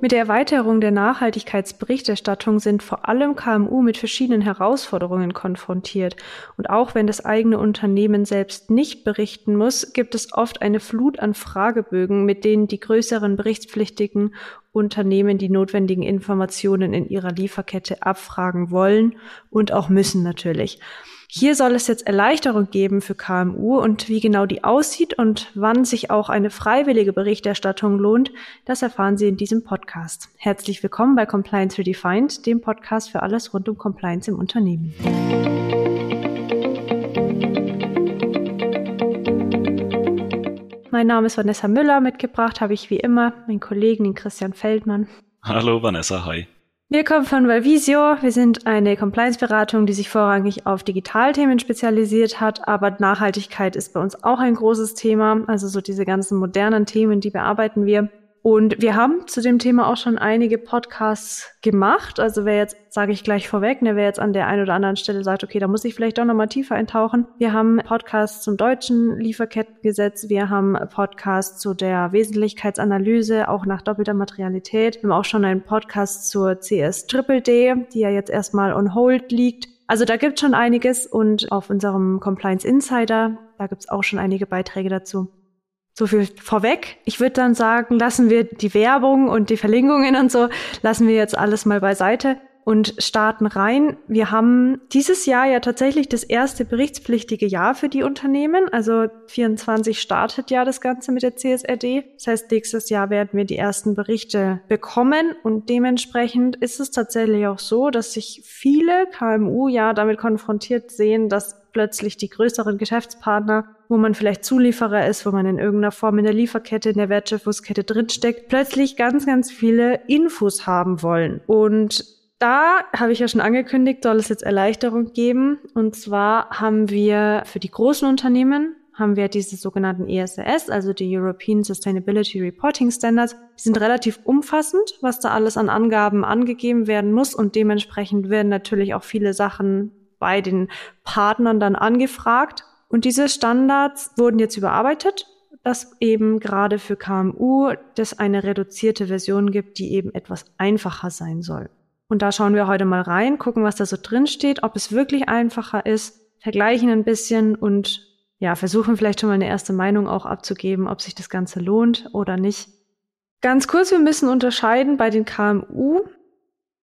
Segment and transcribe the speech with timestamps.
[0.00, 6.14] Mit der Erweiterung der Nachhaltigkeitsberichterstattung sind vor allem KMU mit verschiedenen Herausforderungen konfrontiert.
[6.56, 11.18] Und auch wenn das eigene Unternehmen selbst nicht berichten muss, gibt es oft eine Flut
[11.18, 14.34] an Fragebögen, mit denen die größeren berichtspflichtigen
[14.70, 19.16] Unternehmen die notwendigen Informationen in ihrer Lieferkette abfragen wollen
[19.50, 20.78] und auch müssen natürlich.
[21.30, 25.84] Hier soll es jetzt Erleichterung geben für KMU und wie genau die aussieht und wann
[25.84, 28.32] sich auch eine freiwillige Berichterstattung lohnt,
[28.64, 30.30] das erfahren Sie in diesem Podcast.
[30.38, 34.94] Herzlich willkommen bei Compliance Redefined, dem Podcast für alles rund um Compliance im Unternehmen.
[40.90, 42.00] Mein Name ist Vanessa Müller.
[42.00, 45.08] Mitgebracht habe ich wie immer meinen Kollegen, den Christian Feldmann.
[45.42, 46.46] Hallo Vanessa, hi.
[46.90, 48.16] Wir kommen von Valvisio.
[48.22, 54.00] Wir sind eine Compliance-Beratung, die sich vorrangig auf Digitalthemen spezialisiert hat, aber Nachhaltigkeit ist bei
[54.00, 55.44] uns auch ein großes Thema.
[55.48, 58.08] Also so diese ganzen modernen Themen, die bearbeiten wir.
[58.42, 62.20] Und wir haben zu dem Thema auch schon einige Podcasts gemacht.
[62.20, 64.96] Also wer jetzt, sage ich gleich vorweg, ne, wer jetzt an der einen oder anderen
[64.96, 67.26] Stelle sagt, okay, da muss ich vielleicht doch nochmal tiefer eintauchen.
[67.38, 70.28] Wir haben Podcasts zum deutschen Lieferkettengesetz.
[70.28, 75.02] Wir haben Podcasts zu der Wesentlichkeitsanalyse, auch nach doppelter Materialität.
[75.02, 78.94] Wir haben auch schon einen Podcast zur CS Triple D, die ja jetzt erstmal on
[78.94, 79.68] hold liegt.
[79.88, 84.46] Also da gibt schon einiges und auf unserem Compliance Insider, da gibt's auch schon einige
[84.46, 85.28] Beiträge dazu.
[85.98, 86.98] So viel vorweg.
[87.06, 90.48] Ich würde dann sagen, lassen wir die Werbung und die Verlinkungen und so,
[90.80, 93.96] lassen wir jetzt alles mal beiseite und starten rein.
[94.06, 98.68] Wir haben dieses Jahr ja tatsächlich das erste berichtspflichtige Jahr für die Unternehmen.
[98.72, 102.04] Also 24 startet ja das Ganze mit der CSRD.
[102.14, 107.44] Das heißt, nächstes Jahr werden wir die ersten Berichte bekommen und dementsprechend ist es tatsächlich
[107.48, 113.74] auch so, dass sich viele KMU ja damit konfrontiert sehen, dass plötzlich die größeren Geschäftspartner,
[113.88, 117.08] wo man vielleicht Zulieferer ist, wo man in irgendeiner Form in der Lieferkette, in der
[117.08, 121.40] Wertschöpfungskette drinsteckt, plötzlich ganz, ganz viele Infos haben wollen.
[121.46, 122.04] Und
[122.38, 125.58] da habe ich ja schon angekündigt, soll es jetzt Erleichterung geben.
[125.74, 131.16] Und zwar haben wir für die großen Unternehmen haben wir diese sogenannten ESRS, also die
[131.16, 133.36] European Sustainability Reporting Standards.
[133.56, 138.48] Die sind relativ umfassend, was da alles an Angaben angegeben werden muss und dementsprechend werden
[138.48, 140.68] natürlich auch viele Sachen bei den
[141.04, 142.64] Partnern dann angefragt.
[142.88, 145.26] Und diese Standards wurden jetzt überarbeitet,
[145.62, 151.42] dass eben gerade für KMU das eine reduzierte Version gibt, die eben etwas einfacher sein
[151.42, 151.68] soll.
[152.08, 154.92] Und da schauen wir heute mal rein, gucken, was da so drin steht, ob es
[154.92, 158.06] wirklich einfacher ist, vergleichen ein bisschen und
[158.38, 162.08] ja, versuchen vielleicht schon mal eine erste Meinung auch abzugeben, ob sich das Ganze lohnt
[162.12, 162.68] oder nicht.
[163.40, 166.00] Ganz kurz, wir müssen unterscheiden bei den KMU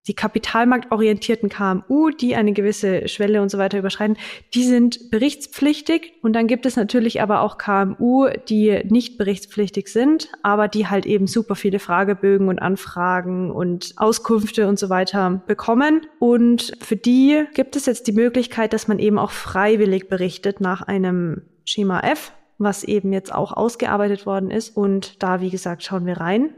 [0.07, 4.17] die kapitalmarktorientierten KMU, die eine gewisse Schwelle und so weiter überschreiten,
[4.53, 6.13] die sind berichtspflichtig.
[6.21, 11.05] Und dann gibt es natürlich aber auch KMU, die nicht berichtspflichtig sind, aber die halt
[11.05, 16.05] eben super viele Fragebögen und Anfragen und Auskünfte und so weiter bekommen.
[16.19, 20.83] Und für die gibt es jetzt die Möglichkeit, dass man eben auch freiwillig berichtet nach
[20.83, 24.77] einem Schema F, was eben jetzt auch ausgearbeitet worden ist.
[24.77, 26.53] Und da, wie gesagt, schauen wir rein.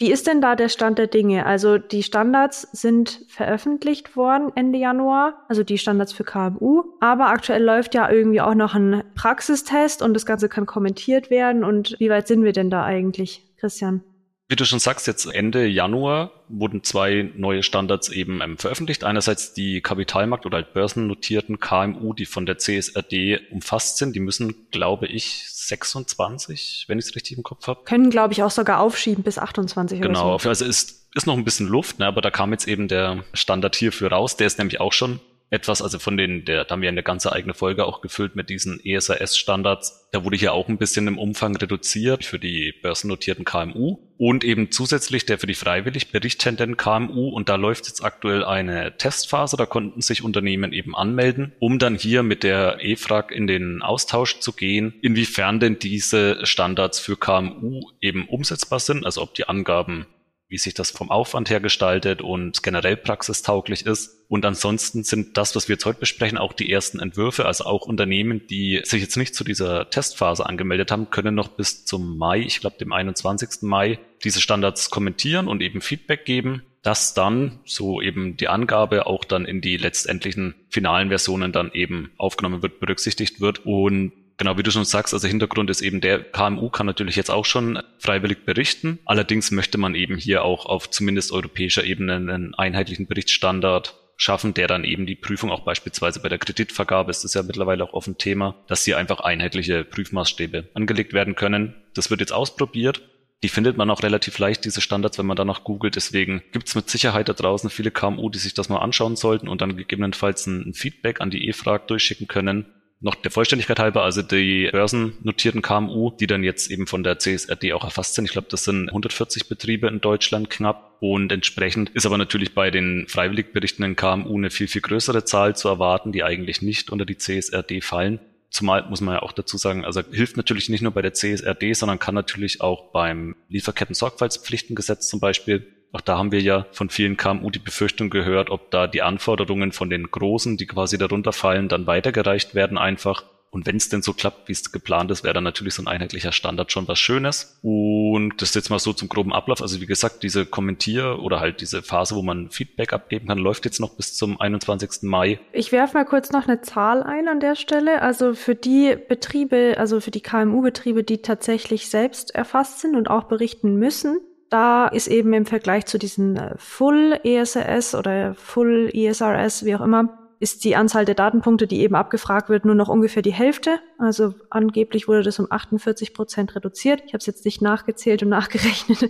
[0.00, 1.44] Wie ist denn da der Stand der Dinge?
[1.44, 6.84] Also die Standards sind veröffentlicht worden Ende Januar, also die Standards für KMU.
[7.00, 11.64] Aber aktuell läuft ja irgendwie auch noch ein Praxistest und das Ganze kann kommentiert werden.
[11.64, 14.02] Und wie weit sind wir denn da eigentlich, Christian?
[14.50, 19.04] Wie du schon sagst, jetzt Ende Januar wurden zwei neue Standards eben ähm, veröffentlicht.
[19.04, 24.16] Einerseits die Kapitalmarkt- oder halt börsennotierten KMU, die von der CSRD umfasst sind.
[24.16, 27.84] Die müssen, glaube ich, 26, wenn ich es richtig im Kopf habe.
[27.84, 30.48] Können, glaube ich, auch sogar aufschieben bis 28 genau, oder so.
[30.48, 33.76] also ist, ist noch ein bisschen Luft, ne, aber da kam jetzt eben der Standard
[33.76, 34.36] hierfür raus.
[34.36, 37.32] Der ist nämlich auch schon etwas, also von den, der, da haben wir eine ganze
[37.32, 40.08] eigene Folge auch gefüllt mit diesen ESRS-Standards.
[40.12, 44.70] Da wurde hier auch ein bisschen im Umfang reduziert für die börsennotierten KMU und eben
[44.70, 47.30] zusätzlich der für die freiwillig berichtenden KMU.
[47.30, 49.56] Und da läuft jetzt aktuell eine Testphase.
[49.56, 54.38] Da konnten sich Unternehmen eben anmelden, um dann hier mit der EFRAG in den Austausch
[54.38, 60.06] zu gehen, inwiefern denn diese Standards für KMU eben umsetzbar sind, also ob die Angaben
[60.50, 64.18] wie sich das vom Aufwand her gestaltet und generell praxistauglich ist.
[64.28, 67.46] Und ansonsten sind das, was wir jetzt heute besprechen, auch die ersten Entwürfe.
[67.46, 71.84] Also auch Unternehmen, die sich jetzt nicht zu dieser Testphase angemeldet haben, können noch bis
[71.84, 73.62] zum Mai, ich glaube dem 21.
[73.62, 79.24] Mai, diese Standards kommentieren und eben Feedback geben, dass dann so eben die Angabe auch
[79.24, 83.64] dann in die letztendlichen finalen Versionen dann eben aufgenommen wird, berücksichtigt wird.
[83.66, 87.30] Und Genau, wie du schon sagst, also Hintergrund ist eben der KMU kann natürlich jetzt
[87.30, 88.98] auch schon freiwillig berichten.
[89.04, 94.66] Allerdings möchte man eben hier auch auf zumindest europäischer Ebene einen einheitlichen Berichtsstandard schaffen, der
[94.66, 98.16] dann eben die Prüfung auch beispielsweise bei der Kreditvergabe ist das ja mittlerweile auch offen
[98.16, 101.74] Thema, dass hier einfach einheitliche Prüfmaßstäbe angelegt werden können.
[101.92, 103.02] Das wird jetzt ausprobiert
[103.42, 105.96] Die findet man auch relativ leicht, diese Standards, wenn man danach googelt.
[105.96, 109.60] Deswegen gibt's mit Sicherheit da draußen viele KMU, die sich das mal anschauen sollten und
[109.60, 112.64] dann gegebenenfalls ein, Feedback an die E-Frag durchschicken können.
[113.02, 117.72] Noch der Vollständigkeit halber, also die börsennotierten KMU, die dann jetzt eben von der CSRD
[117.72, 118.26] auch erfasst sind.
[118.26, 120.98] Ich glaube, das sind 140 Betriebe in Deutschland knapp.
[121.00, 125.56] Und entsprechend ist aber natürlich bei den freiwillig berichtenden KMU eine viel, viel größere Zahl
[125.56, 128.20] zu erwarten, die eigentlich nicht unter die CSRD fallen.
[128.50, 131.72] Zumal muss man ja auch dazu sagen, also hilft natürlich nicht nur bei der CSRD,
[131.72, 137.16] sondern kann natürlich auch beim Lieferketten-Sorgfaltspflichtengesetz zum Beispiel auch da haben wir ja von vielen
[137.16, 141.68] KMU die Befürchtung gehört, ob da die Anforderungen von den Großen, die quasi darunter fallen,
[141.68, 145.34] dann weitergereicht werden einfach und wenn es denn so klappt, wie es geplant ist, wäre
[145.34, 147.58] dann natürlich so ein einheitlicher Standard schon was Schönes.
[147.62, 149.60] Und das ist jetzt mal so zum groben Ablauf.
[149.60, 153.64] Also wie gesagt, diese Kommentier- oder halt diese Phase, wo man Feedback abgeben kann, läuft
[153.64, 155.02] jetzt noch bis zum 21.
[155.02, 155.40] Mai.
[155.52, 158.02] Ich werfe mal kurz noch eine Zahl ein an der Stelle.
[158.02, 163.24] Also für die Betriebe, also für die KMU-Betriebe, die tatsächlich selbst erfasst sind und auch
[163.24, 164.20] berichten müssen,
[164.50, 169.80] da ist eben im Vergleich zu diesen äh, Full ESRS oder Full ESRS, wie auch
[169.80, 173.78] immer, ist die Anzahl der Datenpunkte, die eben abgefragt wird, nur noch ungefähr die Hälfte.
[173.98, 177.02] Also angeblich wurde das um 48 Prozent reduziert.
[177.06, 179.08] Ich habe es jetzt nicht nachgezählt und nachgerechnet,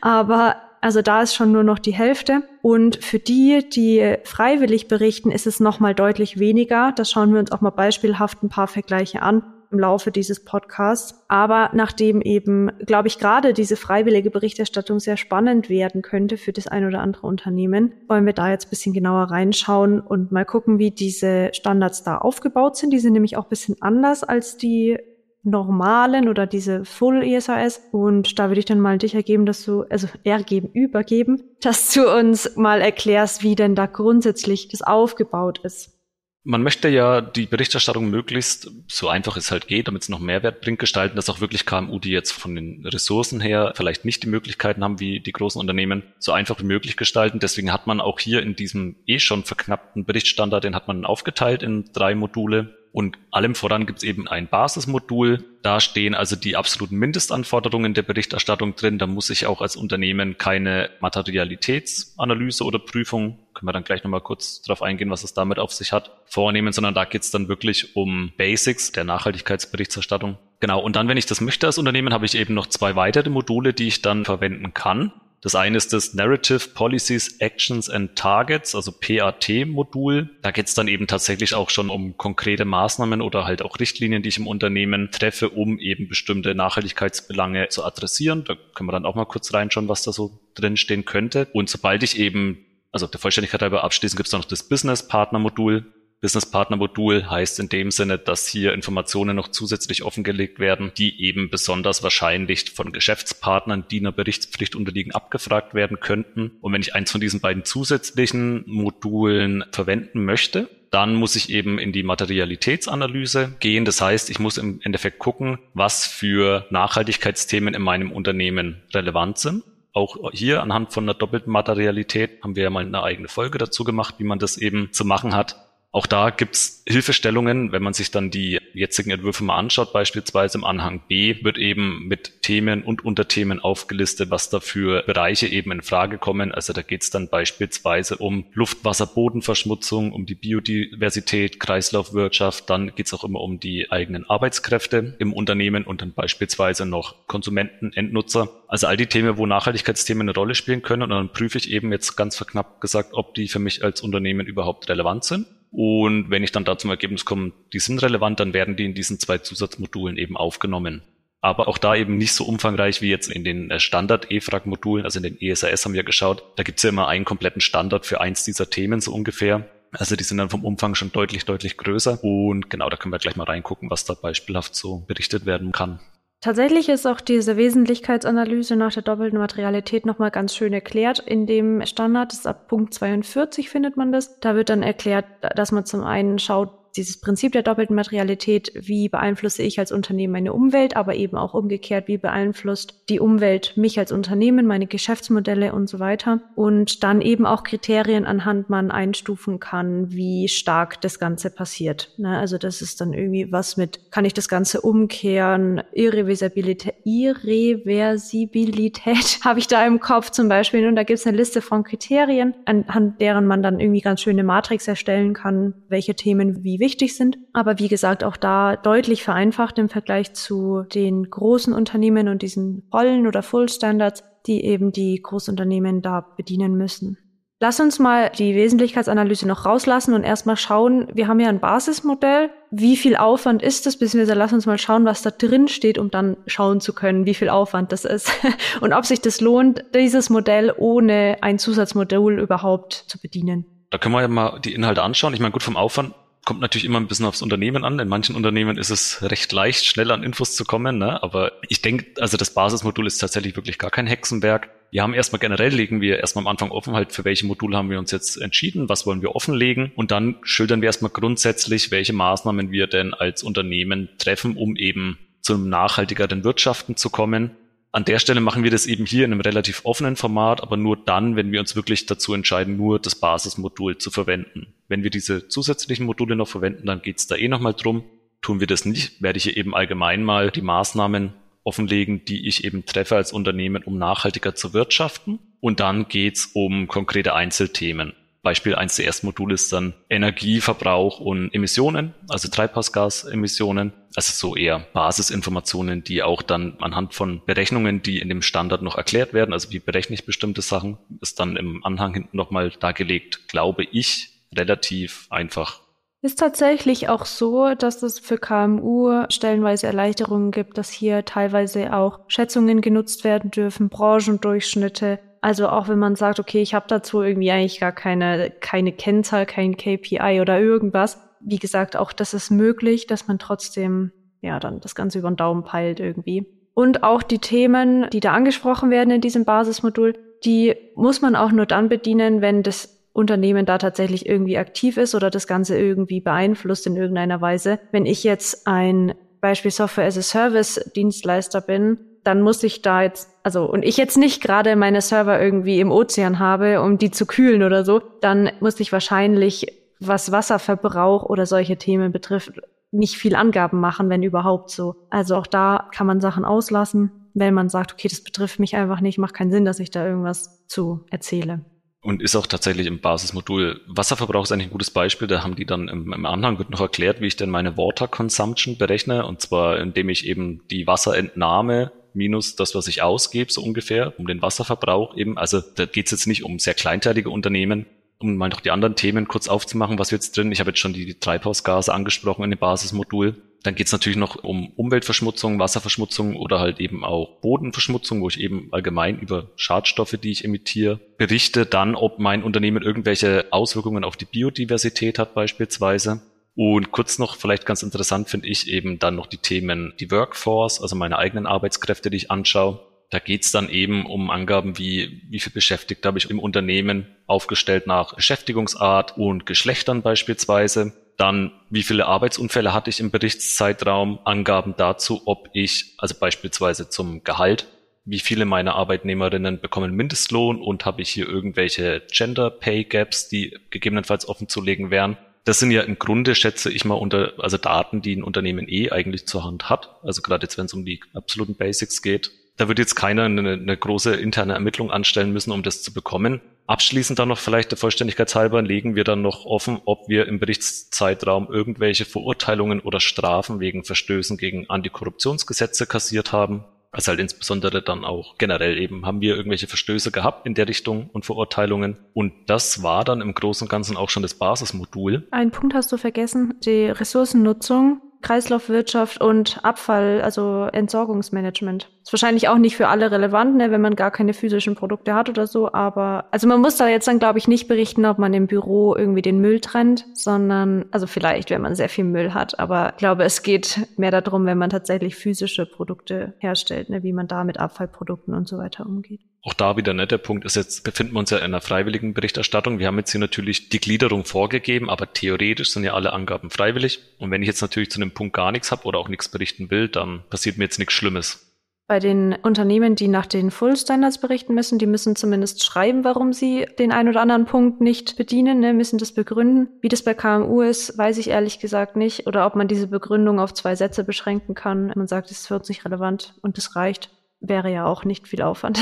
[0.00, 2.42] aber also da ist schon nur noch die Hälfte.
[2.60, 6.92] Und für die, die freiwillig berichten, ist es noch mal deutlich weniger.
[6.96, 11.24] Da schauen wir uns auch mal beispielhaft ein paar Vergleiche an im Laufe dieses Podcasts.
[11.28, 16.68] Aber nachdem eben, glaube ich, gerade diese freiwillige Berichterstattung sehr spannend werden könnte für das
[16.68, 20.78] ein oder andere Unternehmen, wollen wir da jetzt ein bisschen genauer reinschauen und mal gucken,
[20.78, 22.90] wie diese Standards da aufgebaut sind.
[22.90, 24.98] Die sind nämlich auch ein bisschen anders als die
[25.44, 27.88] normalen oder diese Full ESRS.
[27.90, 32.08] Und da würde ich dann mal dich ergeben, dass du, also ergeben, übergeben, dass du
[32.08, 36.01] uns mal erklärst, wie denn da grundsätzlich das aufgebaut ist.
[36.44, 40.60] Man möchte ja die Berichterstattung möglichst, so einfach es halt geht, damit es noch Mehrwert
[40.60, 44.28] bringt, gestalten, dass auch wirklich KMU, die jetzt von den Ressourcen her vielleicht nicht die
[44.28, 47.38] Möglichkeiten haben wie die großen Unternehmen, so einfach wie möglich gestalten.
[47.38, 51.62] Deswegen hat man auch hier in diesem eh schon verknappten Berichtsstandard, den hat man aufgeteilt
[51.62, 52.76] in drei Module.
[52.90, 55.44] Und allem voran gibt es eben ein Basismodul.
[55.62, 58.98] Da stehen also die absoluten Mindestanforderungen der Berichterstattung drin.
[58.98, 64.22] Da muss ich auch als Unternehmen keine Materialitätsanalyse oder Prüfung, können wir dann gleich nochmal
[64.22, 67.46] kurz drauf eingehen, was es damit auf sich hat, vornehmen, sondern da geht es dann
[67.46, 70.36] wirklich um Basics der Nachhaltigkeitsberichterstattung.
[70.58, 73.30] Genau, und dann, wenn ich das möchte als Unternehmen, habe ich eben noch zwei weitere
[73.30, 75.12] Module, die ich dann verwenden kann.
[75.42, 80.30] Das eine ist das Narrative Policies, Actions and Targets, also PAT-Modul.
[80.42, 84.24] Da geht es dann eben tatsächlich auch schon um konkrete Maßnahmen oder halt auch Richtlinien,
[84.24, 88.42] die ich im Unternehmen treffe, um eben bestimmte Nachhaltigkeitsbelange zu adressieren.
[88.44, 91.46] Da können wir dann auch mal kurz reinschauen, was da so drin stehen könnte.
[91.52, 95.38] Und sobald ich eben also der Vollständigkeit halber abschließend gibt es noch das Business Partner
[95.38, 95.84] Modul.
[96.20, 101.20] Business Partner Modul heißt in dem Sinne, dass hier Informationen noch zusätzlich offengelegt werden, die
[101.20, 106.52] eben besonders wahrscheinlich von Geschäftspartnern, die einer Berichtspflicht unterliegen, abgefragt werden könnten.
[106.60, 111.78] Und wenn ich eins von diesen beiden zusätzlichen Modulen verwenden möchte, dann muss ich eben
[111.78, 113.84] in die Materialitätsanalyse gehen.
[113.84, 119.64] Das heißt, ich muss im Endeffekt gucken, was für Nachhaltigkeitsthemen in meinem Unternehmen relevant sind
[119.92, 123.84] auch hier anhand von einer doppelten Materialität haben wir ja mal eine eigene Folge dazu
[123.84, 125.61] gemacht, wie man das eben zu machen hat.
[125.94, 130.64] Auch da gibt's Hilfestellungen, wenn man sich dann die jetzigen Entwürfe mal anschaut, beispielsweise im
[130.64, 136.16] Anhang B wird eben mit Themen und Unterthemen aufgelistet, was dafür Bereiche eben in Frage
[136.16, 136.50] kommen.
[136.50, 143.12] Also da geht's dann beispielsweise um Luft, Wasser, Bodenverschmutzung, um die Biodiversität, Kreislaufwirtschaft, dann geht's
[143.12, 148.48] auch immer um die eigenen Arbeitskräfte im Unternehmen und dann beispielsweise noch Konsumenten, Endnutzer.
[148.66, 151.92] Also all die Themen, wo Nachhaltigkeitsthemen eine Rolle spielen können und dann prüfe ich eben
[151.92, 155.46] jetzt ganz verknappt gesagt, ob die für mich als Unternehmen überhaupt relevant sind.
[155.72, 158.94] Und wenn ich dann da zum Ergebnis komme, die sind relevant, dann werden die in
[158.94, 161.02] diesen zwei Zusatzmodulen eben aufgenommen.
[161.40, 165.24] Aber auch da eben nicht so umfangreich wie jetzt in den äh, Standard-EFRAG-Modulen, also in
[165.24, 166.44] den ESRS haben wir geschaut.
[166.56, 169.68] Da gibt's ja immer einen kompletten Standard für eins dieser Themen so ungefähr.
[169.90, 172.22] Also die sind dann vom Umfang schon deutlich, deutlich größer.
[172.22, 175.98] Und genau, da können wir gleich mal reingucken, was da beispielhaft so berichtet werden kann.
[176.42, 181.20] Tatsächlich ist auch diese Wesentlichkeitsanalyse nach der doppelten Materialität nochmal ganz schön erklärt.
[181.20, 184.40] In dem Standard, ist ab Punkt 42 findet man das.
[184.40, 189.08] Da wird dann erklärt, dass man zum einen schaut, dieses Prinzip der doppelten Materialität, wie
[189.08, 193.96] beeinflusse ich als Unternehmen meine Umwelt, aber eben auch umgekehrt, wie beeinflusst die Umwelt mich
[193.98, 196.40] als Unternehmen, meine Geschäftsmodelle und so weiter.
[196.54, 202.10] Und dann eben auch Kriterien, anhand man einstufen kann, wie stark das Ganze passiert.
[202.18, 209.38] Ne, also das ist dann irgendwie was mit, kann ich das Ganze umkehren, Irreversibilität, Irreversibilität
[209.44, 210.86] habe ich da im Kopf zum Beispiel.
[210.86, 214.44] Und da gibt es eine Liste von Kriterien, anhand deren man dann irgendwie ganz schöne
[214.44, 217.38] Matrix erstellen kann, welche Themen wie wichtig sind.
[217.54, 222.82] Aber wie gesagt, auch da deutlich vereinfacht im Vergleich zu den großen Unternehmen und diesen
[222.90, 227.16] vollen oder Full Standards, die eben die Großunternehmen da bedienen müssen.
[227.62, 232.50] Lass uns mal die Wesentlichkeitsanalyse noch rauslassen und erstmal schauen, wir haben ja ein Basismodell.
[232.72, 233.98] Wie viel Aufwand ist das?
[233.98, 237.34] Beziehungsweise lass uns mal schauen, was da drin steht, um dann schauen zu können, wie
[237.34, 238.32] viel Aufwand das ist
[238.80, 243.64] und ob sich das lohnt, dieses Modell ohne ein Zusatzmodul überhaupt zu bedienen.
[243.90, 245.32] Da können wir ja mal die Inhalte anschauen.
[245.32, 247.98] Ich meine, gut, vom Aufwand kommt natürlich immer ein bisschen aufs Unternehmen an.
[247.98, 250.98] In manchen Unternehmen ist es recht leicht, schnell an Infos zu kommen.
[250.98, 251.22] Ne?
[251.22, 254.70] Aber ich denke, also das Basismodul ist tatsächlich wirklich gar kein Hexenwerk.
[254.90, 257.90] Wir haben erstmal generell legen wir erstmal am Anfang offen halt, für welche Module haben
[257.90, 262.12] wir uns jetzt entschieden, was wollen wir offenlegen und dann schildern wir erstmal grundsätzlich, welche
[262.12, 267.52] Maßnahmen wir denn als Unternehmen treffen, um eben zum nachhaltigeren Wirtschaften zu kommen
[267.94, 270.96] an der Stelle machen wir das eben hier in einem relativ offenen Format, aber nur
[270.96, 274.68] dann, wenn wir uns wirklich dazu entscheiden, nur das Basismodul zu verwenden.
[274.88, 278.02] Wenn wir diese zusätzlichen Module noch verwenden, dann geht es da eh nochmal drum.
[278.40, 281.34] Tun wir das nicht, werde ich hier eben allgemein mal die Maßnahmen
[281.64, 285.38] offenlegen, die ich eben treffe als Unternehmen, um nachhaltiger zu wirtschaften.
[285.60, 288.14] Und dann geht's um konkrete Einzelthemen.
[288.42, 293.92] Beispiel eins der ersten Module ist dann Energieverbrauch und Emissionen, also Treibhausgasemissionen.
[294.14, 298.96] Also so eher Basisinformationen, die auch dann anhand von Berechnungen, die in dem Standard noch
[298.98, 303.48] erklärt werden, also wie berechne ich bestimmte Sachen, ist dann im Anhang hinten nochmal dargelegt,
[303.48, 305.80] glaube ich, relativ einfach.
[306.24, 312.20] Ist tatsächlich auch so, dass es für KMU stellenweise Erleichterungen gibt, dass hier teilweise auch
[312.28, 317.50] Schätzungen genutzt werden dürfen, Branchendurchschnitte, also auch wenn man sagt, okay, ich habe dazu irgendwie
[317.50, 321.20] eigentlich gar keine, keine Kennzahl, kein KPI oder irgendwas.
[321.40, 325.36] Wie gesagt, auch das ist möglich, dass man trotzdem ja dann das Ganze über den
[325.36, 326.46] Daumen peilt irgendwie.
[326.74, 331.50] Und auch die Themen, die da angesprochen werden in diesem Basismodul, die muss man auch
[331.50, 336.20] nur dann bedienen, wenn das Unternehmen da tatsächlich irgendwie aktiv ist oder das Ganze irgendwie
[336.20, 337.80] beeinflusst in irgendeiner Weise.
[337.90, 343.02] Wenn ich jetzt ein Beispiel Software as a Service Dienstleister bin, dann muss ich da
[343.02, 347.10] jetzt, also und ich jetzt nicht gerade meine Server irgendwie im Ozean habe, um die
[347.10, 349.66] zu kühlen oder so, dann muss ich wahrscheinlich,
[350.00, 352.52] was Wasserverbrauch oder solche Themen betrifft,
[352.90, 354.94] nicht viel Angaben machen, wenn überhaupt so.
[355.10, 359.00] Also auch da kann man Sachen auslassen, wenn man sagt, okay, das betrifft mich einfach
[359.00, 361.64] nicht, macht keinen Sinn, dass ich da irgendwas zu erzähle.
[362.04, 363.80] Und ist auch tatsächlich im Basismodul.
[363.86, 365.28] Wasserverbrauch ist eigentlich ein gutes Beispiel.
[365.28, 368.08] Da haben die dann im, im Anhang wird noch erklärt, wie ich denn meine Water
[368.08, 369.24] Consumption berechne.
[369.24, 374.26] Und zwar, indem ich eben die Wasserentnahme minus das, was ich ausgebe, so ungefähr, um
[374.26, 375.38] den Wasserverbrauch eben.
[375.38, 377.86] Also da geht es jetzt nicht um sehr kleinteilige Unternehmen,
[378.18, 380.52] um mal noch die anderen Themen kurz aufzumachen, was wir jetzt drin.
[380.52, 383.36] Ich habe jetzt schon die Treibhausgase angesprochen in dem Basismodul.
[383.62, 388.40] Dann geht es natürlich noch um Umweltverschmutzung, Wasserverschmutzung oder halt eben auch Bodenverschmutzung, wo ich
[388.40, 391.64] eben allgemein über Schadstoffe, die ich emittiere, berichte.
[391.64, 396.22] Dann, ob mein Unternehmen irgendwelche Auswirkungen auf die Biodiversität hat beispielsweise.
[396.54, 400.82] Und kurz noch, vielleicht ganz interessant finde ich eben dann noch die Themen, die Workforce,
[400.82, 402.80] also meine eigenen Arbeitskräfte, die ich anschaue.
[403.10, 407.86] Da geht's dann eben um Angaben wie, wie viel Beschäftigte habe ich im Unternehmen aufgestellt
[407.86, 410.94] nach Beschäftigungsart und Geschlechtern beispielsweise.
[411.18, 414.18] Dann, wie viele Arbeitsunfälle hatte ich im Berichtszeitraum?
[414.24, 417.66] Angaben dazu, ob ich, also beispielsweise zum Gehalt,
[418.04, 423.58] wie viele meiner Arbeitnehmerinnen bekommen Mindestlohn und habe ich hier irgendwelche Gender Pay Gaps, die
[423.70, 428.14] gegebenenfalls offenzulegen wären das sind ja im Grunde, schätze ich mal, unter, also Daten, die
[428.14, 429.96] ein Unternehmen eh eigentlich zur Hand hat.
[430.02, 432.30] Also gerade jetzt, wenn es um die absoluten Basics geht.
[432.58, 436.40] Da wird jetzt keiner eine, eine große interne Ermittlung anstellen müssen, um das zu bekommen.
[436.66, 440.38] Abschließend dann noch vielleicht der Vollständigkeit halber legen wir dann noch offen, ob wir im
[440.38, 446.64] Berichtszeitraum irgendwelche Verurteilungen oder Strafen wegen Verstößen gegen Antikorruptionsgesetze kassiert haben.
[446.92, 451.08] Also halt insbesondere dann auch generell eben haben wir irgendwelche Verstöße gehabt in der Richtung
[451.12, 451.96] und Verurteilungen.
[452.12, 455.26] Und das war dann im Großen und Ganzen auch schon das Basismodul.
[455.30, 458.02] Ein Punkt hast du vergessen, die Ressourcennutzung.
[458.22, 461.90] Kreislaufwirtschaft und Abfall, also Entsorgungsmanagement.
[462.02, 465.28] Ist wahrscheinlich auch nicht für alle relevant, ne, wenn man gar keine physischen Produkte hat
[465.28, 468.32] oder so, aber also man muss da jetzt dann, glaube ich, nicht berichten, ob man
[468.34, 472.58] im Büro irgendwie den Müll trennt, sondern, also vielleicht, wenn man sehr viel Müll hat,
[472.58, 477.12] aber ich glaube, es geht mehr darum, wenn man tatsächlich physische Produkte herstellt, ne, wie
[477.12, 479.20] man da mit Abfallprodukten und so weiter umgeht.
[479.44, 482.14] Auch da wieder ne, der Punkt ist jetzt, befinden wir uns ja in einer freiwilligen
[482.14, 482.78] Berichterstattung.
[482.78, 487.00] Wir haben jetzt hier natürlich die Gliederung vorgegeben, aber theoretisch sind ja alle Angaben freiwillig.
[487.18, 489.68] Und wenn ich jetzt natürlich zu einem Punkt gar nichts habe oder auch nichts berichten
[489.70, 491.48] will, dann passiert mir jetzt nichts Schlimmes.
[491.88, 496.32] Bei den Unternehmen, die nach den Full Standards berichten müssen, die müssen zumindest schreiben, warum
[496.32, 499.68] sie den einen oder anderen Punkt nicht bedienen, ne, müssen das begründen.
[499.80, 502.28] Wie das bei KMU ist, weiß ich ehrlich gesagt nicht.
[502.28, 504.92] Oder ob man diese Begründung auf zwei Sätze beschränken kann.
[504.94, 507.10] Man sagt, es uns nicht relevant und das reicht.
[507.42, 508.80] Wäre ja auch nicht viel Aufwand.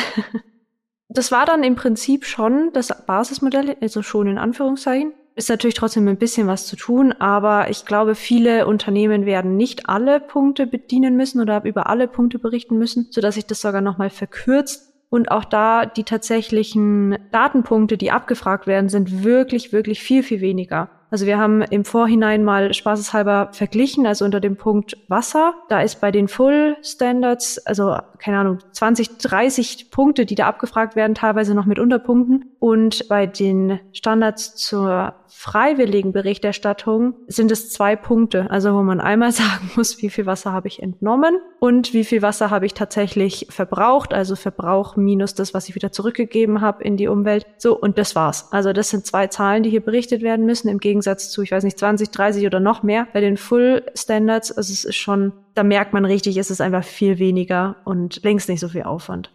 [1.09, 5.13] das war dann im Prinzip schon das Basismodell, also schon in Anführungszeichen.
[5.35, 9.89] ist natürlich trotzdem ein bisschen was zu tun, aber ich glaube, viele Unternehmen werden nicht
[9.89, 14.11] alle Punkte bedienen müssen oder über alle Punkte berichten müssen, sodass sich das sogar nochmal
[14.11, 14.89] verkürzt.
[15.09, 21.00] Und auch da die tatsächlichen Datenpunkte, die abgefragt werden, sind wirklich, wirklich viel, viel weniger.
[21.11, 25.55] Also wir haben im Vorhinein mal spaßeshalber verglichen, also unter dem Punkt Wasser.
[25.69, 30.95] Da ist bei den Full Standards, also keine Ahnung, 20, 30 Punkte, die da abgefragt
[30.95, 32.53] werden, teilweise noch mit Unterpunkten.
[32.59, 39.33] Und bei den Standards zur freiwilligen Berichterstattung sind es zwei Punkte, also wo man einmal
[39.33, 43.47] sagen muss, wie viel Wasser habe ich entnommen und wie viel Wasser habe ich tatsächlich
[43.49, 47.47] verbraucht, also Verbrauch minus das, was ich wieder zurückgegeben habe in die Umwelt.
[47.59, 48.53] So, und das war's.
[48.53, 51.65] Also das sind zwei Zahlen, die hier berichtet werden müssen, im Gegensatz zu, ich weiß
[51.65, 53.09] nicht, 20, 30 oder noch mehr.
[53.13, 56.85] Bei den Full Standards, also es ist schon, da merkt man richtig, es ist einfach
[56.85, 59.31] viel weniger und längst nicht so viel Aufwand.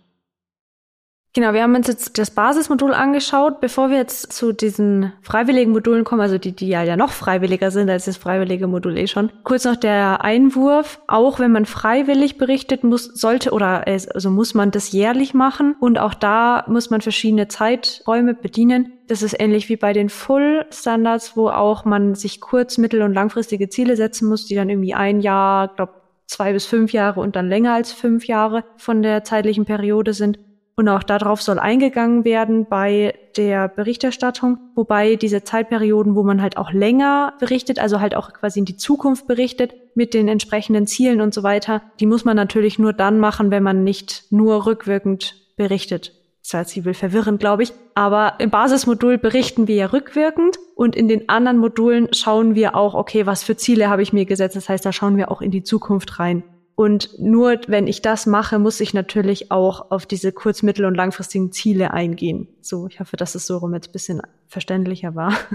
[1.36, 3.60] Genau, wir haben uns jetzt das Basismodul angeschaut.
[3.60, 7.72] Bevor wir jetzt zu diesen freiwilligen Modulen kommen, also die, die ja, ja noch freiwilliger
[7.72, 9.30] sind als das freiwillige Modul eh schon.
[9.44, 11.01] Kurz noch der Einwurf.
[11.08, 15.75] Auch wenn man freiwillig berichtet, muss, sollte oder also muss man das jährlich machen.
[15.77, 18.94] Und auch da muss man verschiedene Zeiträume bedienen.
[19.08, 23.13] Das ist ähnlich wie bei den Full Standards, wo auch man sich kurz-, mittel- und
[23.13, 25.96] langfristige Ziele setzen muss, die dann irgendwie ein Jahr, glaube
[26.27, 30.39] zwei bis fünf Jahre und dann länger als fünf Jahre von der zeitlichen Periode sind.
[30.77, 36.58] Und auch darauf soll eingegangen werden bei der Berichterstattung, wobei diese Zeitperioden, wo man halt
[36.58, 41.22] auch länger berichtet, also halt auch quasi in die Zukunft berichtet mit den entsprechenden Zielen
[41.22, 45.36] und so weiter, die muss man natürlich nur dann machen, wenn man nicht nur rückwirkend
[45.55, 46.12] berichtet.
[46.44, 47.74] Das war ziemlich verwirrend, glaube ich.
[47.96, 52.94] Aber im Basismodul berichten wir ja rückwirkend und in den anderen Modulen schauen wir auch,
[52.94, 54.58] okay, was für Ziele habe ich mir gesetzt.
[54.58, 56.44] Das heißt, da schauen wir auch in die Zukunft rein.
[56.75, 60.96] Und nur wenn ich das mache, muss ich natürlich auch auf diese kurz-, mittel- und
[60.96, 62.50] langfristigen Ziele eingehen.
[62.62, 65.34] So, ich hoffe, dass es so rum jetzt ein bisschen verständlicher war.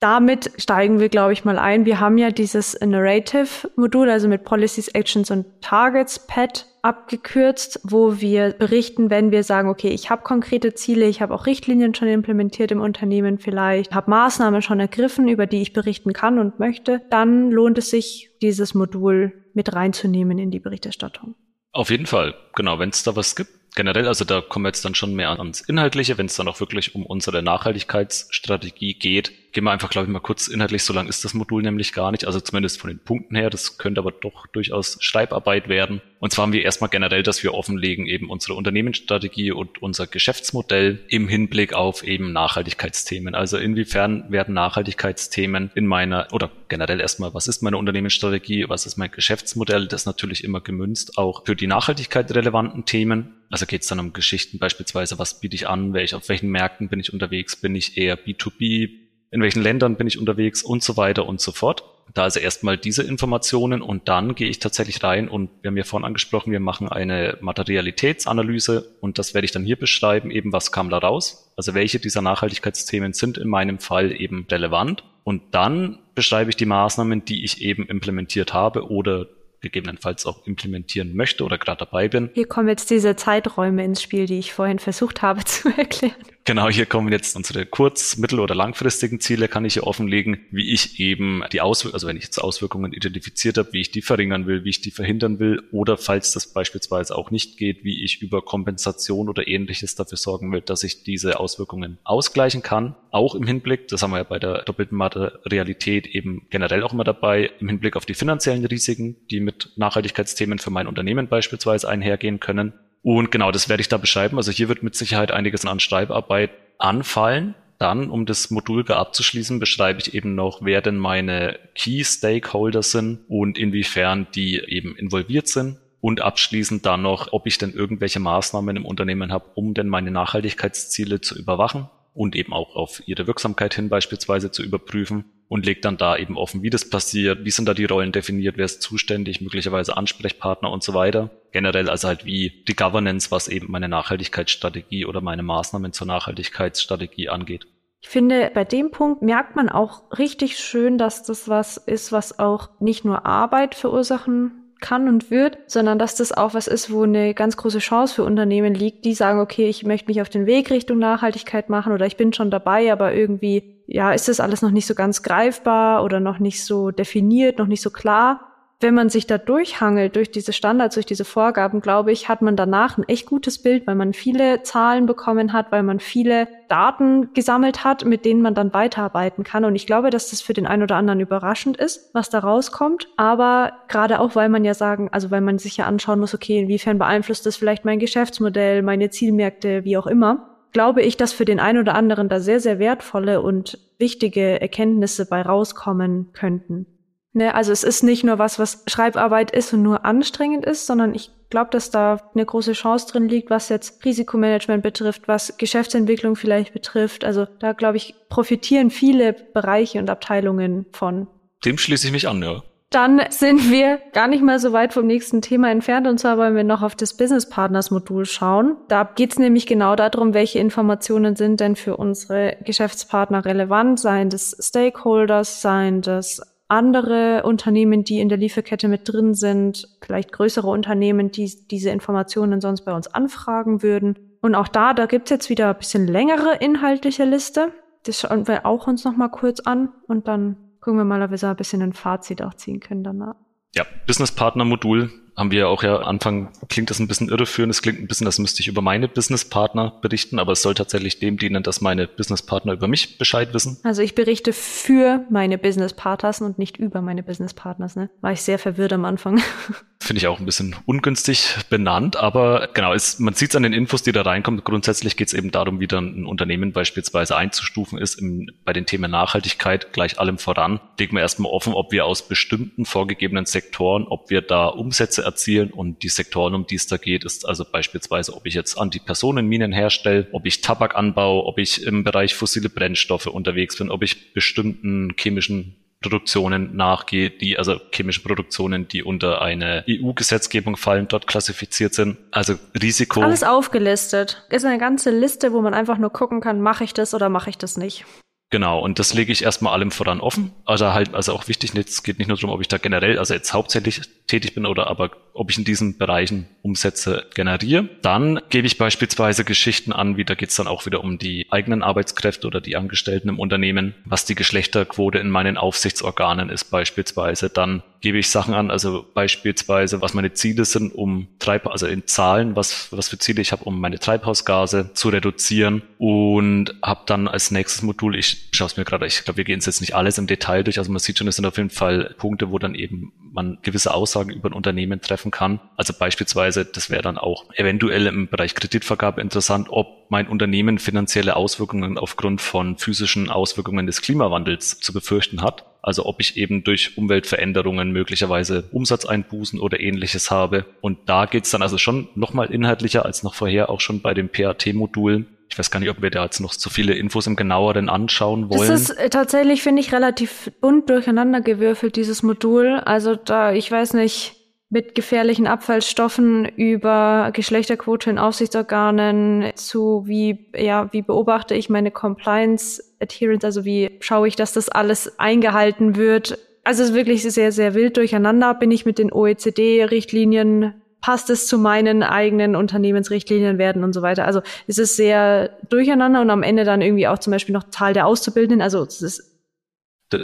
[0.00, 1.84] Damit steigen wir, glaube ich, mal ein.
[1.84, 8.54] Wir haben ja dieses Narrative-Modul, also mit Policies, Actions und Targets, PET, abgekürzt, wo wir
[8.54, 12.72] berichten, wenn wir sagen, okay, ich habe konkrete Ziele, ich habe auch Richtlinien schon implementiert
[12.72, 17.50] im Unternehmen vielleicht, habe Maßnahmen schon ergriffen, über die ich berichten kann und möchte, dann
[17.50, 21.34] lohnt es sich, dieses Modul mit reinzunehmen in die Berichterstattung.
[21.72, 23.59] Auf jeden Fall, genau, wenn es da was gibt.
[23.74, 26.60] Generell, also da kommen wir jetzt dann schon mehr ans Inhaltliche, wenn es dann auch
[26.60, 31.08] wirklich um unsere Nachhaltigkeitsstrategie geht, Gehen wir einfach, glaube ich, mal kurz inhaltlich, so lang
[31.08, 34.12] ist das Modul nämlich gar nicht, also zumindest von den Punkten her, das könnte aber
[34.12, 36.00] doch durchaus Schreibarbeit werden.
[36.20, 41.00] Und zwar haben wir erstmal generell, dass wir offenlegen eben unsere Unternehmensstrategie und unser Geschäftsmodell
[41.08, 43.34] im Hinblick auf eben Nachhaltigkeitsthemen.
[43.34, 48.98] Also inwiefern werden Nachhaltigkeitsthemen in meiner, oder generell erstmal, was ist meine Unternehmensstrategie, was ist
[48.98, 53.39] mein Geschäftsmodell, das natürlich immer gemünzt auch für die Nachhaltigkeit relevanten Themen.
[53.50, 56.88] Also geht es dann um Geschichten beispielsweise, was biete ich an, welch, auf welchen Märkten
[56.88, 58.90] bin ich unterwegs, bin ich eher B2B,
[59.32, 61.84] in welchen Ländern bin ich unterwegs und so weiter und so fort.
[62.14, 65.84] Da also erstmal diese Informationen und dann gehe ich tatsächlich rein und wir haben ja
[65.84, 70.72] vorhin angesprochen, wir machen eine Materialitätsanalyse und das werde ich dann hier beschreiben, eben was
[70.72, 71.52] kam da raus.
[71.56, 76.66] Also welche dieser Nachhaltigkeitsthemen sind in meinem Fall eben relevant und dann beschreibe ich die
[76.66, 79.26] Maßnahmen, die ich eben implementiert habe oder
[79.60, 82.30] gegebenenfalls auch implementieren möchte oder gerade dabei bin.
[82.34, 86.14] Hier kommen jetzt diese Zeiträume ins Spiel, die ich vorhin versucht habe zu erklären.
[86.50, 90.72] Genau, hier kommen jetzt unsere kurz-, mittel- oder langfristigen Ziele, kann ich hier offenlegen, wie
[90.72, 94.48] ich eben die Auswirkungen, also wenn ich jetzt Auswirkungen identifiziert habe, wie ich die verringern
[94.48, 98.20] will, wie ich die verhindern will oder falls das beispielsweise auch nicht geht, wie ich
[98.20, 102.96] über Kompensation oder ähnliches dafür sorgen will, dass ich diese Auswirkungen ausgleichen kann.
[103.12, 107.04] Auch im Hinblick, das haben wir ja bei der doppelten Materialität eben generell auch immer
[107.04, 112.40] dabei, im Hinblick auf die finanziellen Risiken, die mit Nachhaltigkeitsthemen für mein Unternehmen beispielsweise einhergehen
[112.40, 114.36] können und genau, das werde ich da beschreiben.
[114.36, 117.54] Also hier wird mit Sicherheit einiges an Schreibarbeit anfallen.
[117.78, 123.20] Dann, um das Modul abzuschließen, beschreibe ich eben noch, wer denn meine Key Stakeholder sind
[123.28, 125.78] und inwiefern die eben involviert sind.
[126.02, 130.10] Und abschließend dann noch, ob ich denn irgendwelche Maßnahmen im Unternehmen habe, um denn meine
[130.10, 135.84] Nachhaltigkeitsziele zu überwachen und eben auch auf ihre Wirksamkeit hin beispielsweise zu überprüfen und legt
[135.84, 138.82] dann da eben offen, wie das passiert, wie sind da die Rollen definiert, wer ist
[138.82, 141.30] zuständig, möglicherweise Ansprechpartner und so weiter.
[141.50, 147.30] Generell also halt wie die Governance, was eben meine Nachhaltigkeitsstrategie oder meine Maßnahmen zur Nachhaltigkeitsstrategie
[147.30, 147.66] angeht.
[148.00, 152.38] Ich finde, bei dem Punkt merkt man auch richtig schön, dass das was ist, was
[152.38, 157.02] auch nicht nur Arbeit verursachen kann und wird, sondern dass das auch was ist, wo
[157.02, 160.46] eine ganz große Chance für Unternehmen liegt, die sagen, okay, ich möchte mich auf den
[160.46, 164.62] Weg Richtung Nachhaltigkeit machen oder ich bin schon dabei, aber irgendwie, ja, ist das alles
[164.62, 168.50] noch nicht so ganz greifbar oder noch nicht so definiert, noch nicht so klar.
[168.82, 172.56] wenn man sich da durchhangelt, durch diese Standards, durch diese Vorgaben, glaube ich, hat man
[172.56, 177.34] danach ein echt gutes Bild, weil man viele Zahlen bekommen hat, weil man viele Daten
[177.34, 179.66] gesammelt hat, mit denen man dann weiterarbeiten kann.
[179.66, 183.08] Und ich glaube, dass das für den einen oder anderen überraschend ist, was da rauskommt.
[183.18, 186.60] Aber gerade auch, weil man ja sagen, also weil man sich ja anschauen muss, okay,
[186.60, 191.44] inwiefern beeinflusst das vielleicht mein Geschäftsmodell, meine Zielmärkte, wie auch immer, glaube ich, dass für
[191.44, 196.86] den einen oder anderen da sehr, sehr wertvolle und wichtige Erkenntnisse bei rauskommen könnten.
[197.32, 201.14] Ne, also es ist nicht nur was, was Schreibarbeit ist und nur anstrengend ist, sondern
[201.14, 206.34] ich glaube, dass da eine große Chance drin liegt, was jetzt Risikomanagement betrifft, was Geschäftsentwicklung
[206.34, 207.24] vielleicht betrifft.
[207.24, 211.28] Also da, glaube ich, profitieren viele Bereiche und Abteilungen von.
[211.64, 212.62] Dem schließe ich mich an, ja.
[212.90, 216.56] Dann sind wir gar nicht mal so weit vom nächsten Thema entfernt und zwar wollen
[216.56, 218.76] wir noch auf das Business Partners Modul schauen.
[218.88, 224.28] Da geht es nämlich genau darum, welche Informationen sind denn für unsere Geschäftspartner relevant, seien
[224.28, 230.68] das Stakeholders, seien das andere Unternehmen, die in der Lieferkette mit drin sind, vielleicht größere
[230.68, 234.18] Unternehmen, die diese Informationen sonst bei uns anfragen würden.
[234.40, 237.72] Und auch da, da gibt's jetzt wieder ein bisschen längere inhaltliche Liste.
[238.04, 241.30] Das schauen wir auch uns noch mal kurz an und dann gucken wir mal, ob
[241.30, 243.36] wir so ein bisschen ein Fazit auch ziehen können danach.
[243.74, 247.70] Ja, Business Partner Modul haben wir ja auch ja Anfang, klingt das ein bisschen irreführend,
[247.70, 251.18] es klingt ein bisschen, als müsste ich über meine Businesspartner berichten, aber es soll tatsächlich
[251.18, 253.78] dem dienen, dass meine Businesspartner über mich Bescheid wissen.
[253.82, 258.10] Also ich berichte für meine Businesspartners und nicht über meine Businesspartners, ne?
[258.20, 259.40] War ich sehr verwirrt am Anfang.
[260.02, 263.74] Finde ich auch ein bisschen ungünstig benannt, aber genau, es, man sieht es an den
[263.74, 264.64] Infos, die da reinkommen.
[264.64, 268.86] Grundsätzlich geht es eben darum, wie dann ein Unternehmen beispielsweise einzustufen ist im, bei den
[268.86, 270.80] Themen Nachhaltigkeit, gleich allem voran.
[270.98, 275.70] Legen wir erstmal offen, ob wir aus bestimmten vorgegebenen Sektoren, ob wir da Umsätze erzielen
[275.70, 279.70] und die Sektoren, um die es da geht, ist also beispielsweise, ob ich jetzt Antipersonenminen
[279.70, 284.32] herstelle, ob ich Tabak anbaue, ob ich im Bereich fossile Brennstoffe unterwegs bin, ob ich
[284.32, 291.92] bestimmten chemischen Produktionen nachgehe, die, also chemische Produktionen, die unter eine EU-Gesetzgebung fallen, dort klassifiziert
[291.92, 292.16] sind.
[292.30, 293.20] Also Risiko.
[293.20, 294.46] Alles aufgelistet.
[294.48, 297.50] Ist eine ganze Liste, wo man einfach nur gucken kann, mache ich das oder mache
[297.50, 298.06] ich das nicht.
[298.52, 300.50] Genau, und das lege ich erstmal allem voran offen.
[300.64, 303.32] Also halt, also auch wichtig, es geht nicht nur darum, ob ich da generell, also
[303.32, 307.88] jetzt hauptsächlich tätig bin oder aber ob ich in diesen Bereichen Umsätze generiere.
[308.02, 311.46] Dann gebe ich beispielsweise Geschichten an, wie da geht es dann auch wieder um die
[311.50, 317.50] eigenen Arbeitskräfte oder die Angestellten im Unternehmen, was die Geschlechterquote in meinen Aufsichtsorganen ist beispielsweise.
[317.50, 322.06] Dann gebe ich Sachen an, also beispielsweise, was meine Ziele sind, um Treib also in
[322.06, 327.28] Zahlen, was, was für Ziele ich habe, um meine Treibhausgase zu reduzieren und habe dann
[327.28, 329.94] als nächstes Modul, ich schaue es mir gerade, ich glaube, wir gehen es jetzt nicht
[329.94, 332.58] alles im Detail durch, also man sieht schon, es sind auf jeden Fall Punkte, wo
[332.58, 335.60] dann eben man gewisse Aussagen über ein Unternehmen treffen kann.
[335.76, 341.36] Also beispielsweise, das wäre dann auch eventuell im Bereich Kreditvergabe interessant, ob mein Unternehmen finanzielle
[341.36, 345.69] Auswirkungen aufgrund von physischen Auswirkungen des Klimawandels zu befürchten hat.
[345.82, 350.66] Also ob ich eben durch Umweltveränderungen möglicherweise Umsatzeinbußen oder ähnliches habe.
[350.80, 354.28] Und da geht's dann also schon nochmal inhaltlicher als noch vorher auch schon bei den
[354.28, 355.26] PAT-Modulen.
[355.50, 358.50] Ich weiß gar nicht, ob wir da jetzt noch zu viele Infos im genaueren anschauen
[358.50, 358.68] wollen.
[358.68, 362.80] Das ist äh, tatsächlich, finde ich, relativ bunt durcheinander gewürfelt, dieses Modul.
[362.84, 364.36] Also da, ich weiß nicht,
[364.70, 372.82] mit gefährlichen Abfallstoffen über Geschlechterquote in Aufsichtsorganen zu wie, ja, wie beobachte ich meine Compliance
[373.00, 376.38] Adherence, also wie schaue ich, dass das alles eingehalten wird.
[376.62, 378.54] Also es ist wirklich sehr, sehr wild durcheinander.
[378.54, 384.26] Bin ich mit den OECD-Richtlinien passt es zu meinen eigenen Unternehmensrichtlinien werden und so weiter.
[384.26, 387.94] Also es ist sehr durcheinander und am Ende dann irgendwie auch zum Beispiel noch Zahl
[387.94, 388.60] der Auszubildenden.
[388.60, 389.29] Also es ist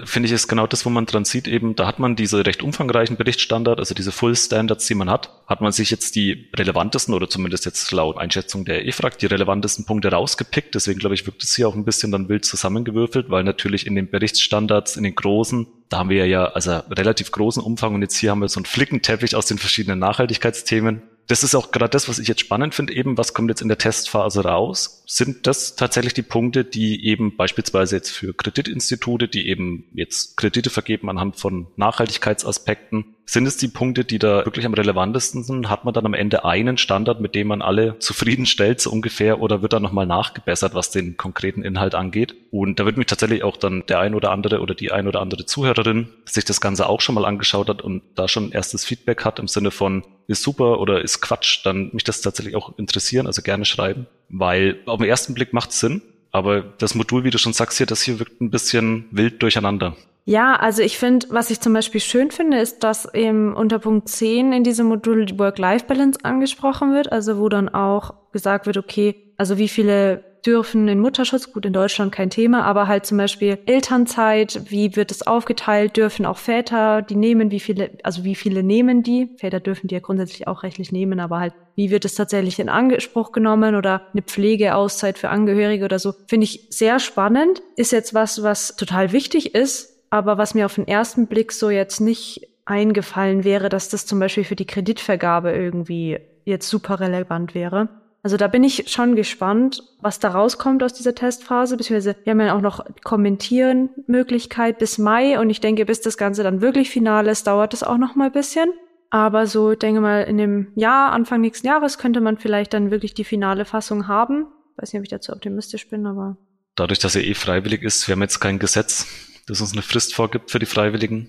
[0.05, 2.63] finde ich, ist genau das, wo man dran sieht, eben, da hat man diese recht
[2.63, 7.15] umfangreichen Berichtsstandards, also diese Full Standards, die man hat, hat man sich jetzt die relevantesten
[7.15, 10.75] oder zumindest jetzt laut Einschätzung der EFRAG die relevantesten Punkte rausgepickt.
[10.75, 13.95] Deswegen glaube ich, wirkt es hier auch ein bisschen dann wild zusammengewürfelt, weil natürlich in
[13.95, 18.17] den Berichtsstandards, in den großen, da haben wir ja also relativ großen Umfang und jetzt
[18.17, 22.09] hier haben wir so einen Flickenteppich aus den verschiedenen Nachhaltigkeitsthemen das ist auch gerade das,
[22.09, 25.03] was ich jetzt spannend finde, eben, was kommt jetzt in der Testphase raus?
[25.07, 30.71] Sind das tatsächlich die Punkte, die eben beispielsweise jetzt für Kreditinstitute, die eben jetzt Kredite
[30.71, 35.69] vergeben anhand von Nachhaltigkeitsaspekten, sind es die Punkte, die da wirklich am relevantesten sind?
[35.69, 39.63] Hat man dann am Ende einen Standard, mit dem man alle zufriedenstellt, so ungefähr, oder
[39.63, 42.37] wird da nochmal nachgebessert, was den konkreten Inhalt angeht?
[42.53, 45.21] Und da wird mich tatsächlich auch dann der ein oder andere oder die ein oder
[45.21, 49.25] andere Zuhörerin sich das Ganze auch schon mal angeschaut hat und da schon erstes Feedback
[49.25, 53.27] hat im Sinne von, ist super oder ist Quatsch, dann mich das tatsächlich auch interessieren,
[53.27, 57.31] also gerne schreiben, weil auf den ersten Blick macht es Sinn, aber das Modul, wie
[57.31, 59.97] du schon sagst hier, das hier wirkt ein bisschen wild durcheinander.
[60.29, 64.09] Ja, also ich finde, was ich zum Beispiel schön finde, ist, dass eben unter Punkt
[64.09, 69.15] 10 in diesem Modul die Work-Life-Balance angesprochen wird, also wo dann auch gesagt wird, okay,
[69.37, 73.59] also wie viele dürfen in Mutterschutz, gut in Deutschland kein Thema, aber halt zum Beispiel
[73.67, 78.65] Elternzeit, wie wird es aufgeteilt, dürfen auch Väter die nehmen, wie viele, also wie viele
[78.65, 79.31] nehmen die?
[79.39, 82.69] Väter dürfen die ja grundsätzlich auch rechtlich nehmen, aber halt, wie wird es tatsächlich in
[82.69, 87.63] Anspruch genommen oder eine Pflegeauszeit für Angehörige oder so, finde ich sehr spannend.
[87.77, 91.71] Ist jetzt was, was total wichtig ist, aber was mir auf den ersten Blick so
[91.71, 97.55] jetzt nicht eingefallen wäre, dass das zum Beispiel für die Kreditvergabe irgendwie jetzt super relevant
[97.55, 97.89] wäre.
[98.23, 102.41] Also da bin ich schon gespannt, was da rauskommt aus dieser Testphase, beziehungsweise wir haben
[102.41, 106.91] ja auch noch kommentieren Möglichkeit bis Mai und ich denke, bis das Ganze dann wirklich
[106.91, 108.73] final ist, dauert es auch noch mal ein bisschen.
[109.11, 113.15] Aber so, denke mal, in dem Jahr, Anfang nächsten Jahres könnte man vielleicht dann wirklich
[113.15, 114.47] die finale Fassung haben.
[114.73, 116.37] Ich weiß nicht, ob ich dazu optimistisch bin, aber.
[116.75, 119.07] Dadurch, dass er eh freiwillig ist, wir haben jetzt kein Gesetz,
[119.47, 121.29] das uns eine Frist vorgibt für die Freiwilligen.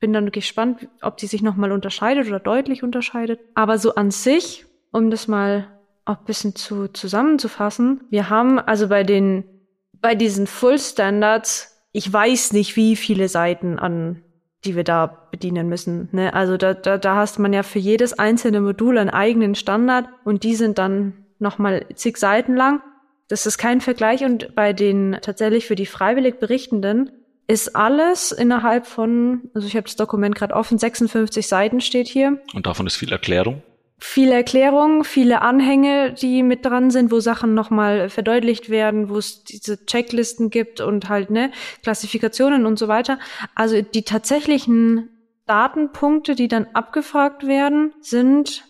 [0.00, 3.40] Bin dann gespannt, ob die sich nochmal unterscheidet oder deutlich unterscheidet.
[3.54, 5.68] Aber so an sich, um das mal
[6.04, 8.02] auch ein bisschen zu zusammenzufassen.
[8.10, 9.44] Wir haben also bei den,
[10.00, 14.22] bei diesen Full Standards, ich weiß nicht, wie viele Seiten an,
[14.64, 16.08] die wir da bedienen müssen.
[16.12, 16.34] Ne?
[16.34, 20.42] Also da, da, da hast man ja für jedes einzelne Modul einen eigenen Standard und
[20.42, 22.82] die sind dann nochmal zig Seiten lang.
[23.28, 27.10] Das ist kein Vergleich und bei den tatsächlich für die freiwillig Berichtenden
[27.48, 32.40] ist alles innerhalb von, also ich habe das Dokument gerade offen, 56 Seiten steht hier.
[32.54, 33.62] Und davon ist viel Erklärung
[34.02, 39.44] viele Erklärungen, viele Anhänge, die mit dran sind, wo Sachen nochmal verdeutlicht werden, wo es
[39.44, 41.52] diese Checklisten gibt und halt, ne,
[41.84, 43.20] Klassifikationen und so weiter.
[43.54, 45.08] Also die tatsächlichen
[45.46, 48.64] Datenpunkte, die dann abgefragt werden, sind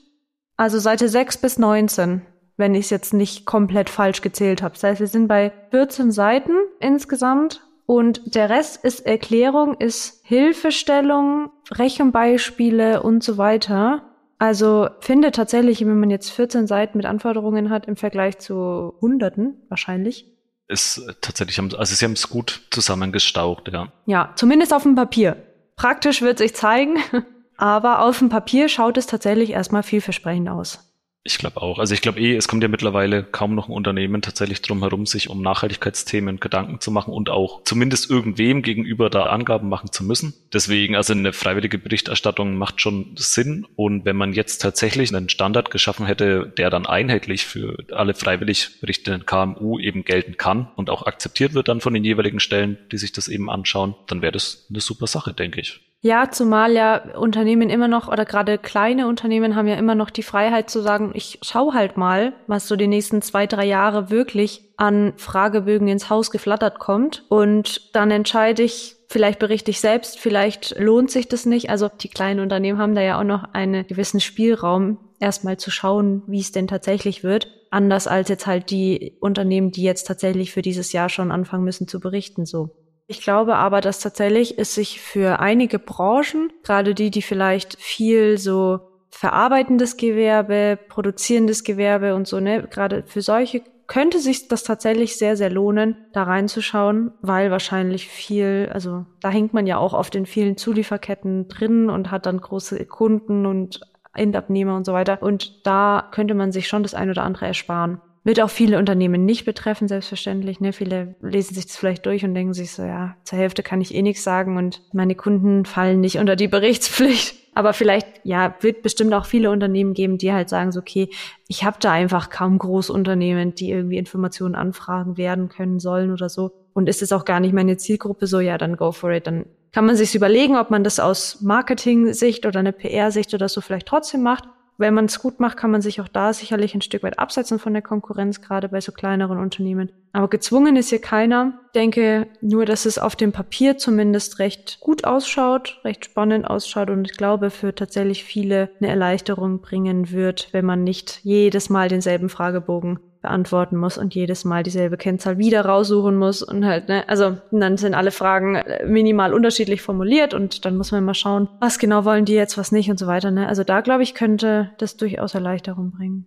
[0.59, 2.23] also Seite 6 bis 19,
[2.59, 4.75] wenn ich es jetzt nicht komplett falsch gezählt habe.
[4.75, 11.51] Das heißt, wir sind bei 14 Seiten insgesamt und der Rest ist Erklärung, ist Hilfestellung,
[11.73, 14.03] Rechenbeispiele und so weiter.
[14.39, 19.57] Also finde tatsächlich, wenn man jetzt 14 Seiten mit Anforderungen hat im Vergleich zu Hunderten
[19.69, 20.25] wahrscheinlich.
[20.69, 23.93] Ist äh, tatsächlich, also sie haben es gut zusammengestaucht, ja.
[24.07, 25.37] Ja, zumindest auf dem Papier.
[25.77, 26.97] Praktisch wird sich zeigen,
[27.59, 30.92] aber auf dem Papier schaut es tatsächlich erstmal vielversprechend aus.
[31.25, 31.79] Ich glaube auch.
[31.79, 35.07] Also ich glaube eh, es kommt ja mittlerweile kaum noch ein Unternehmen tatsächlich drum herum,
[35.07, 40.03] sich um Nachhaltigkeitsthemen Gedanken zu machen und auch zumindest irgendwem gegenüber da Angaben machen zu
[40.03, 40.35] müssen.
[40.53, 43.69] Deswegen, also eine freiwillige Berichterstattung macht schon Sinn.
[43.77, 48.81] Und wenn man jetzt tatsächlich einen Standard geschaffen hätte, der dann einheitlich für alle freiwillig
[48.81, 52.99] berichtenden KMU eben gelten kann und auch akzeptiert wird dann von den jeweiligen Stellen, die
[52.99, 55.81] sich das eben anschauen, dann wäre das eine super Sache, denke ich.
[56.05, 60.25] Ja, zumal ja Unternehmen immer noch oder gerade kleine Unternehmen haben ja immer noch die
[60.25, 64.63] Freiheit zu sagen, ich schau halt mal, was so die nächsten zwei, drei Jahre wirklich
[64.77, 70.77] an Fragebögen ins Haus geflattert kommt und dann entscheide ich, vielleicht berichte ich selbst, vielleicht
[70.77, 71.71] lohnt sich das nicht.
[71.71, 76.25] Also die kleinen Unternehmen haben da ja auch noch einen gewissen Spielraum, erstmal zu schauen,
[76.27, 77.47] wie es denn tatsächlich wird.
[77.71, 81.87] Anders als jetzt halt die Unternehmen, die jetzt tatsächlich für dieses Jahr schon anfangen müssen
[81.87, 82.71] zu berichten, so.
[83.13, 88.39] Ich glaube aber, dass tatsächlich es sich für einige Branchen, gerade die, die vielleicht viel
[88.39, 95.19] so verarbeitendes Gewerbe, produzierendes Gewerbe und so, ne, gerade für solche könnte sich das tatsächlich
[95.19, 100.09] sehr, sehr lohnen, da reinzuschauen, weil wahrscheinlich viel, also da hängt man ja auch auf
[100.09, 103.81] den vielen Zulieferketten drin und hat dann große Kunden und
[104.15, 105.23] Endabnehmer und so weiter.
[105.23, 108.01] Und da könnte man sich schon das ein oder andere ersparen.
[108.25, 110.61] Wird auch viele Unternehmen nicht betreffen, selbstverständlich.
[110.61, 110.73] Ne?
[110.73, 113.95] Viele lesen sich das vielleicht durch und denken sich so, ja, zur Hälfte kann ich
[113.95, 117.35] eh nichts sagen und meine Kunden fallen nicht unter die Berichtspflicht.
[117.55, 121.11] Aber vielleicht, ja, wird bestimmt auch viele Unternehmen geben, die halt sagen so, okay,
[121.49, 126.53] ich habe da einfach kaum Großunternehmen, die irgendwie Informationen anfragen werden können sollen oder so.
[126.73, 129.27] Und ist es auch gar nicht meine Zielgruppe so, ja, dann go for it.
[129.27, 133.61] Dann kann man sich überlegen, ob man das aus Marketing-Sicht oder eine PR-Sicht oder so
[133.61, 134.45] vielleicht trotzdem macht
[134.79, 137.59] wenn man es gut macht, kann man sich auch da sicherlich ein Stück weit absetzen
[137.59, 139.91] von der Konkurrenz, gerade bei so kleineren Unternehmen.
[140.13, 141.61] Aber gezwungen ist hier keiner.
[141.67, 146.91] Ich denke nur, dass es auf dem Papier zumindest recht gut ausschaut, recht spannend ausschaut
[146.91, 151.89] und ich glaube, für tatsächlich viele eine Erleichterung bringen wird, wenn man nicht jedes Mal
[151.89, 157.09] denselben Fragebogen beantworten muss und jedes Mal dieselbe Kennzahl wieder raussuchen muss und halt, ne,
[157.09, 161.49] also dann sind alle Fragen äh, minimal unterschiedlich formuliert und dann muss man mal schauen,
[161.61, 163.49] was genau wollen die jetzt, was nicht und so weiter, ne.
[163.49, 166.27] Also da, glaube ich, könnte das durchaus Erleichterung bringen.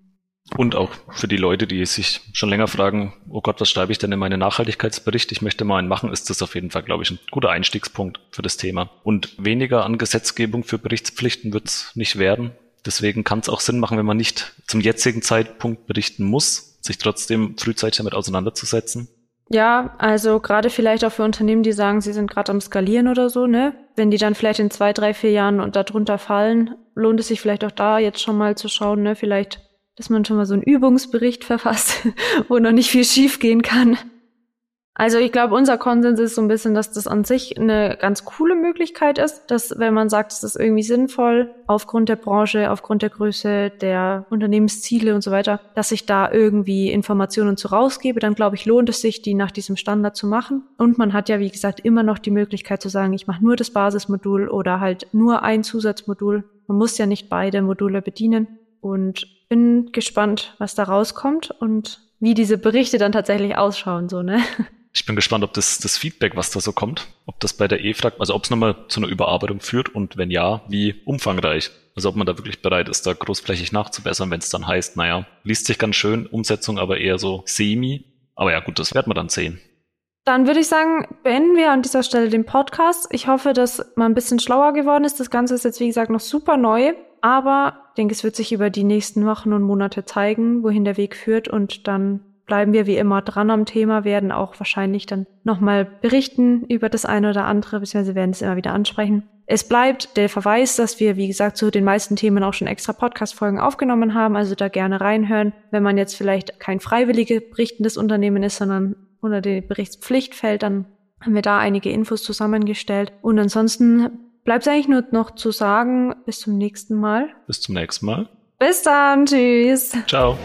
[0.58, 3.98] Und auch für die Leute, die sich schon länger fragen, oh Gott, was schreibe ich
[3.98, 5.32] denn in meinen Nachhaltigkeitsbericht?
[5.32, 8.20] Ich möchte mal einen machen, ist das auf jeden Fall, glaube ich, ein guter Einstiegspunkt
[8.30, 8.92] für das Thema.
[9.04, 12.52] Und weniger an Gesetzgebung für Berichtspflichten wird es nicht werden.
[12.86, 16.98] Deswegen kann es auch Sinn machen, wenn man nicht zum jetzigen Zeitpunkt berichten muss, sich
[16.98, 19.10] trotzdem frühzeitig damit auseinanderzusetzen?
[19.50, 23.30] Ja, also gerade vielleicht auch für Unternehmen, die sagen, sie sind gerade am Skalieren oder
[23.30, 23.76] so, ne?
[23.96, 27.42] Wenn die dann vielleicht in zwei, drei, vier Jahren und darunter fallen, lohnt es sich
[27.42, 29.16] vielleicht auch da jetzt schon mal zu schauen, ne?
[29.16, 29.62] Vielleicht
[29.96, 32.08] dass man schon mal so einen Übungsbericht verfasst,
[32.48, 33.98] wo noch nicht viel schief gehen kann.
[34.98, 38.24] Also ich glaube, unser Konsens ist so ein bisschen, dass das an sich eine ganz
[38.24, 43.02] coole Möglichkeit ist, dass wenn man sagt, es ist irgendwie sinnvoll, aufgrund der Branche, aufgrund
[43.02, 48.36] der Größe der Unternehmensziele und so weiter, dass ich da irgendwie Informationen zu rausgebe, dann
[48.36, 50.64] glaube ich, lohnt es sich, die nach diesem Standard zu machen.
[50.78, 53.58] Und man hat ja, wie gesagt, immer noch die Möglichkeit zu sagen, ich mache nur
[53.58, 56.46] das Basismodul oder halt nur ein Zusatzmodul.
[56.68, 58.48] Man muss ja nicht beide Module bedienen.
[58.80, 64.40] Und bin gespannt, was da rauskommt und wie diese Berichte dann tatsächlich ausschauen, so, ne?
[64.96, 67.84] Ich bin gespannt, ob das, das Feedback, was da so kommt, ob das bei der
[67.84, 71.70] EFRAG, also ob es nochmal zu einer Überarbeitung führt und wenn ja, wie umfangreich.
[71.98, 75.28] Also ob man da wirklich bereit ist, da großflächig nachzubessern, wenn es dann heißt, naja,
[75.44, 78.06] liest sich ganz schön, Umsetzung aber eher so semi.
[78.36, 79.60] Aber ja, gut, das werden wir dann sehen.
[80.24, 83.08] Dann würde ich sagen, beenden wir an dieser Stelle den Podcast.
[83.12, 85.20] Ich hoffe, dass man ein bisschen schlauer geworden ist.
[85.20, 86.94] Das Ganze ist jetzt, wie gesagt, noch super neu.
[87.22, 90.98] Aber ich denke, es wird sich über die nächsten Wochen und Monate zeigen, wohin der
[90.98, 91.48] Weg führt.
[91.48, 96.66] Und dann bleiben wir wie immer dran am Thema, werden auch wahrscheinlich dann nochmal berichten
[96.66, 99.24] über das eine oder andere, beziehungsweise werden es immer wieder ansprechen.
[99.48, 102.94] Es bleibt der Verweis, dass wir, wie gesagt, zu den meisten Themen auch schon extra
[102.94, 105.54] Podcast-Folgen aufgenommen haben, also da gerne reinhören.
[105.70, 110.86] Wenn man jetzt vielleicht kein freiwillige berichtendes Unternehmen ist, sondern unter die Berichtspflicht fällt, dann
[111.22, 113.14] haben wir da einige Infos zusammengestellt.
[113.22, 114.10] Und ansonsten
[114.44, 117.30] bleibt es eigentlich nur noch zu sagen, bis zum nächsten Mal.
[117.46, 118.30] Bis zum nächsten Mal.
[118.58, 119.96] Bis dann, tschüss.
[120.08, 120.38] Ciao.